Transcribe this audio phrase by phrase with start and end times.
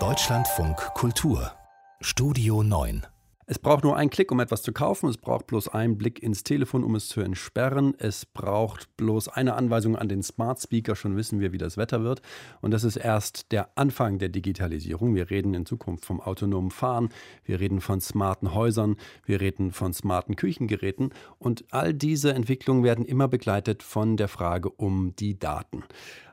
[0.00, 1.52] Deutschlandfunk Kultur
[2.00, 3.06] Studio 9
[3.46, 5.06] es braucht nur einen Klick, um etwas zu kaufen.
[5.06, 7.94] Es braucht bloß einen Blick ins Telefon, um es zu entsperren.
[7.98, 10.96] Es braucht bloß eine Anweisung an den Smart Speaker.
[10.96, 12.22] Schon wissen wir, wie das Wetter wird.
[12.62, 15.14] Und das ist erst der Anfang der Digitalisierung.
[15.14, 17.10] Wir reden in Zukunft vom autonomen Fahren.
[17.44, 18.96] Wir reden von smarten Häusern.
[19.26, 21.12] Wir reden von smarten Küchengeräten.
[21.38, 25.84] Und all diese Entwicklungen werden immer begleitet von der Frage um die Daten.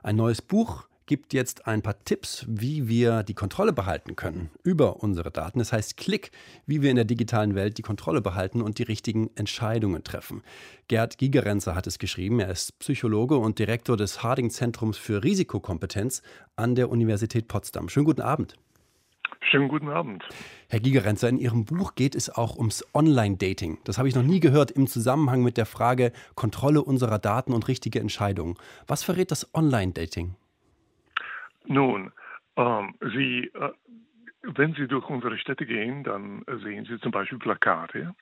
[0.01, 5.03] Ein neues Buch gibt jetzt ein paar Tipps, wie wir die Kontrolle behalten können über
[5.03, 5.59] unsere Daten.
[5.59, 6.31] Das heißt Klick,
[6.65, 10.41] wie wir in der digitalen Welt die Kontrolle behalten und die richtigen Entscheidungen treffen.
[10.87, 12.39] Gerd Gigerenzer hat es geschrieben.
[12.39, 16.21] Er ist Psychologe und Direktor des Harding-Zentrums für Risikokompetenz
[16.55, 17.89] an der Universität Potsdam.
[17.89, 18.55] Schönen guten Abend.
[19.41, 20.23] Schönen guten Abend.
[20.69, 23.79] Herr Gigerenzer, in Ihrem Buch geht es auch ums Online-Dating.
[23.83, 27.67] Das habe ich noch nie gehört im Zusammenhang mit der Frage Kontrolle unserer Daten und
[27.67, 28.55] richtige Entscheidungen.
[28.87, 30.35] Was verrät das Online-Dating?
[31.71, 32.11] Nun,
[32.57, 33.71] ähm, Sie, äh,
[34.41, 38.13] wenn Sie durch unsere Städte gehen, dann sehen Sie zum Beispiel Plakate.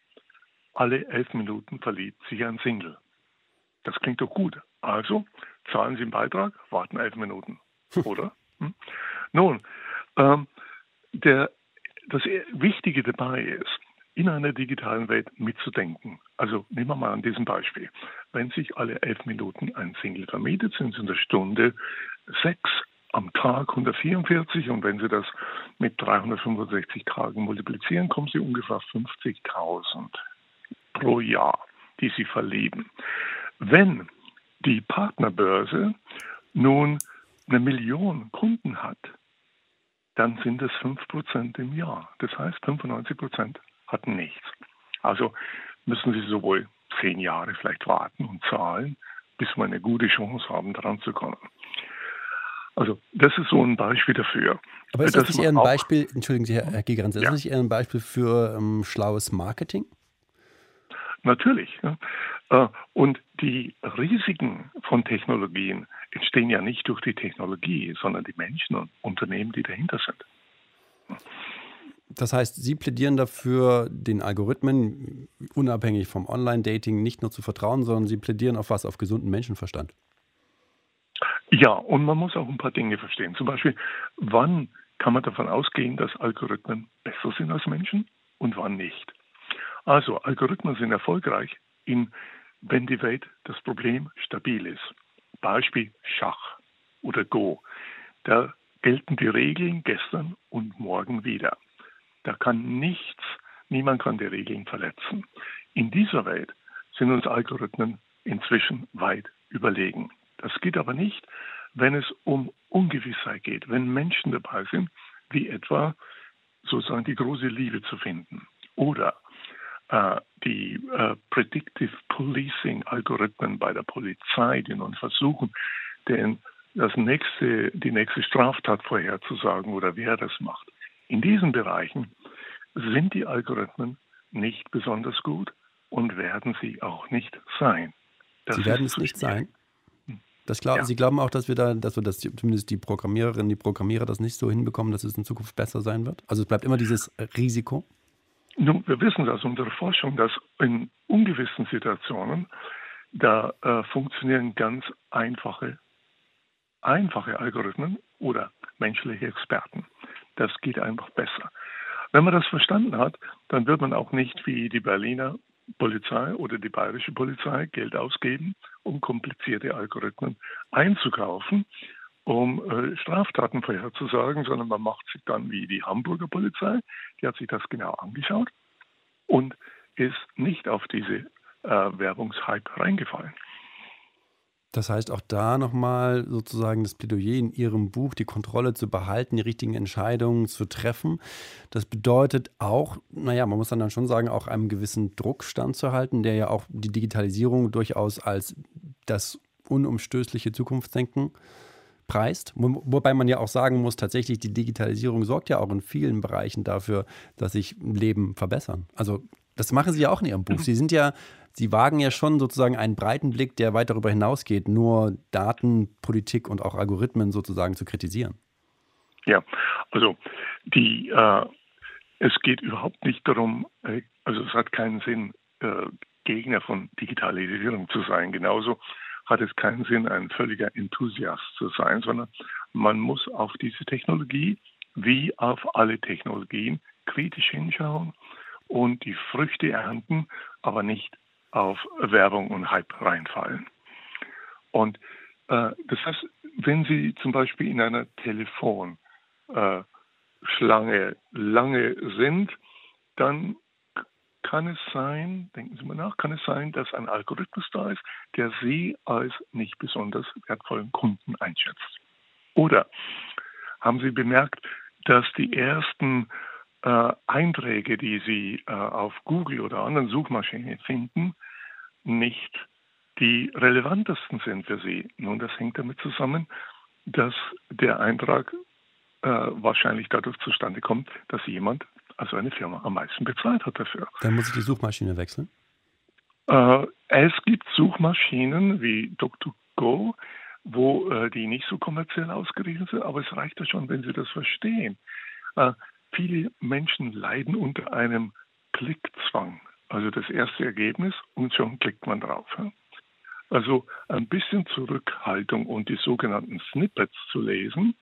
[0.75, 2.95] Alle elf Minuten verliebt sich ein Single.
[3.85, 4.61] Das klingt doch gut.
[4.81, 5.25] Also
[5.71, 7.59] zahlen Sie einen Beitrag, warten elf Minuten.
[8.05, 8.33] Oder?
[8.59, 8.75] Hm?
[9.31, 9.63] Nun,
[10.15, 10.45] ähm,
[11.11, 11.49] der,
[12.07, 13.79] das Wichtige dabei ist,
[14.13, 16.19] in einer digitalen Welt mitzudenken.
[16.37, 17.89] Also nehmen wir mal an diesem Beispiel.
[18.31, 21.73] Wenn sich alle elf Minuten ein Single vermietet, sind es in der Stunde
[22.43, 22.69] sechs
[23.13, 25.25] am Tag 144 und wenn Sie das
[25.79, 30.09] mit 365 Tagen multiplizieren, kommen Sie ungefähr 50.000
[30.93, 31.65] pro Jahr,
[31.99, 32.89] die Sie verleben.
[33.59, 34.07] Wenn
[34.59, 35.93] die Partnerbörse
[36.53, 36.99] nun
[37.47, 38.97] eine Million Kunden hat,
[40.15, 42.09] dann sind es 5% im Jahr.
[42.19, 43.55] Das heißt, 95%
[43.87, 44.45] hatten nichts.
[45.01, 45.33] Also
[45.85, 46.67] müssen Sie sowohl
[46.99, 48.97] zehn Jahre vielleicht warten und zahlen,
[49.37, 51.37] bis wir eine gute Chance haben, dran zu kommen.
[52.79, 54.57] Also das ist so ein Beispiel dafür.
[54.93, 57.29] Aber ist das nicht eher ein Beispiel, entschuldigen Sie, Herr Gigerenz, ist ja.
[57.29, 59.85] das nicht eher ein Beispiel für ähm, schlaues Marketing?
[61.23, 61.69] Natürlich.
[61.83, 61.97] Ja.
[62.49, 68.77] Äh, und die Risiken von Technologien entstehen ja nicht durch die Technologie, sondern die Menschen
[68.77, 71.19] und Unternehmen, die dahinter sind.
[72.07, 78.07] Das heißt, Sie plädieren dafür, den Algorithmen unabhängig vom Online-Dating nicht nur zu vertrauen, sondern
[78.07, 78.85] Sie plädieren auf was?
[78.85, 79.93] Auf gesunden Menschenverstand.
[81.51, 83.35] Ja, und man muss auch ein paar Dinge verstehen.
[83.35, 83.75] Zum Beispiel,
[84.17, 89.13] wann kann man davon ausgehen, dass Algorithmen besser sind als Menschen und wann nicht?
[89.85, 91.55] Also, Algorithmen sind erfolgreich,
[91.85, 92.11] in,
[92.61, 94.93] wenn die Welt das Problem stabil ist.
[95.41, 96.59] Beispiel Schach
[97.01, 97.61] oder Go.
[98.25, 101.57] Da gelten die Regeln gestern und morgen wieder.
[102.23, 103.23] Da kann nichts,
[103.69, 105.25] niemand kann die Regeln verletzen.
[105.73, 106.53] In dieser Welt
[106.97, 110.11] sind uns Algorithmen inzwischen weit überlegen.
[110.39, 111.25] Das geht aber nicht,
[111.73, 114.89] wenn es um Ungewissheit geht, wenn Menschen dabei sind,
[115.29, 115.95] wie etwa
[116.63, 119.15] sozusagen die große Liebe zu finden oder
[119.89, 125.51] äh, die äh, Predictive Policing Algorithmen bei der Polizei, die nun versuchen,
[126.07, 126.39] den,
[126.75, 130.69] das nächste, die nächste Straftat vorherzusagen oder wer das macht.
[131.07, 132.11] In diesen Bereichen
[132.73, 133.97] sind die Algorithmen
[134.31, 135.51] nicht besonders gut
[135.89, 137.93] und werden sie auch nicht sein.
[138.45, 139.49] Das sie werden es nicht sein?
[140.49, 140.83] Das glaub, ja.
[140.83, 144.19] Sie glauben auch, dass wir da, dass wir das zumindest die Programmiererinnen, die Programmierer das
[144.19, 146.23] nicht so hinbekommen, dass es in Zukunft besser sein wird?
[146.27, 147.85] Also es bleibt immer dieses Risiko?
[148.57, 152.47] Nun, wir wissen das unter Forschung, dass in ungewissen Situationen
[153.11, 155.77] da äh, funktionieren ganz einfache,
[156.81, 159.85] einfache Algorithmen oder menschliche Experten.
[160.35, 161.51] Das geht einfach besser.
[162.11, 163.17] Wenn man das verstanden hat,
[163.49, 165.35] dann wird man auch nicht wie die Berliner
[165.77, 170.37] Polizei oder die bayerische Polizei Geld ausgeben, um komplizierte Algorithmen
[170.71, 171.65] einzukaufen,
[172.23, 176.79] um äh, Straftaten vorherzusagen, sondern man macht sich dann wie die Hamburger Polizei,
[177.21, 178.49] die hat sich das genau angeschaut
[179.27, 179.55] und
[179.95, 181.25] ist nicht auf diese
[181.63, 183.33] äh, Werbungshype reingefallen.
[184.71, 189.37] Das heißt, auch da nochmal sozusagen das Plädoyer in Ihrem Buch, die Kontrolle zu behalten,
[189.37, 191.19] die richtigen Entscheidungen zu treffen.
[191.71, 196.35] Das bedeutet auch, naja, man muss dann, schon sagen, auch einem gewissen Druck standzuhalten, der
[196.35, 198.55] ja auch die Digitalisierung durchaus als
[199.05, 201.31] das unumstößliche Zukunftsdenken
[202.07, 202.53] preist.
[202.55, 206.63] Wobei man ja auch sagen muss, tatsächlich, die Digitalisierung sorgt ja auch in vielen Bereichen
[206.63, 207.05] dafür,
[207.37, 208.87] dass sich Leben verbessern.
[208.95, 209.23] Also
[209.59, 210.59] das machen Sie ja auch in Ihrem Buch.
[210.59, 211.13] Sie sind ja
[211.53, 216.47] Sie wagen ja schon sozusagen einen breiten Blick, der weit darüber hinausgeht, nur Daten, Politik
[216.47, 218.35] und auch Algorithmen sozusagen zu kritisieren.
[219.25, 219.43] Ja,
[219.91, 220.15] also
[220.63, 221.45] die, äh,
[222.19, 225.87] es geht überhaupt nicht darum, äh, also es hat keinen Sinn, äh,
[226.23, 228.31] Gegner von Digitalisierung zu sein.
[228.31, 228.79] Genauso
[229.25, 232.29] hat es keinen Sinn, ein völliger Enthusiast zu sein, sondern
[232.73, 234.57] man muss auf diese Technologie
[234.95, 238.13] wie auf alle Technologien kritisch hinschauen
[238.69, 240.27] und die Früchte ernten,
[240.61, 241.17] aber nicht
[241.51, 243.67] auf Werbung und Hype reinfallen.
[244.71, 244.97] Und
[245.47, 246.25] äh, das heißt,
[246.57, 248.97] wenn Sie zum Beispiel in einer Telefonschlange
[251.31, 252.51] lange sind,
[253.15, 253.55] dann
[254.43, 258.01] kann es sein, denken Sie mal nach, kann es sein, dass ein Algorithmus da ist,
[258.37, 261.99] der Sie als nicht besonders wertvollen Kunden einschätzt.
[262.53, 262.87] Oder
[263.81, 264.65] haben Sie bemerkt,
[265.05, 266.29] dass die ersten
[266.83, 271.35] äh, Einträge, die Sie äh, auf Google oder anderen Suchmaschinen finden,
[272.03, 272.67] nicht
[273.19, 275.09] die relevantesten sind für Sie.
[275.17, 276.47] Nun, das hängt damit zusammen,
[277.05, 277.33] dass
[277.69, 278.53] der Eintrag
[279.21, 281.85] äh, wahrscheinlich dadurch zustande kommt, dass jemand,
[282.17, 284.07] also eine Firma, am meisten bezahlt hat dafür.
[284.21, 285.49] Dann muss ich die Suchmaschine wechseln?
[286.47, 290.15] Äh, es gibt Suchmaschinen wie DuckDuckGo,
[290.63, 294.13] wo äh, die nicht so kommerziell ausgerichtet sind, aber es reicht ja schon, wenn Sie
[294.13, 294.97] das verstehen.
[296.19, 298.33] Viele Menschen leiden unter einem
[298.73, 299.61] Klickzwang.
[299.87, 302.45] Also das erste Ergebnis und schon klickt man drauf.
[303.49, 307.95] Also ein bisschen Zurückhaltung und die sogenannten Snippets zu lesen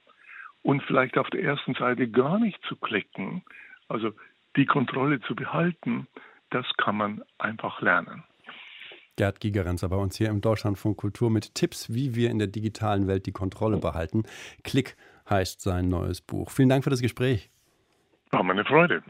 [0.63, 3.43] und vielleicht auf der ersten Seite gar nicht zu klicken,
[3.87, 4.11] also
[4.55, 6.07] die Kontrolle zu behalten,
[6.49, 8.23] das kann man einfach lernen.
[9.15, 13.05] Gerd Gigerenzer bei uns hier im Deutschlandfunk Kultur mit Tipps, wie wir in der digitalen
[13.05, 14.23] Welt die Kontrolle behalten.
[14.63, 14.97] Klick
[15.29, 16.49] heißt sein neues Buch.
[16.49, 17.51] Vielen Dank für das Gespräch.
[18.31, 19.03] War meine Freude.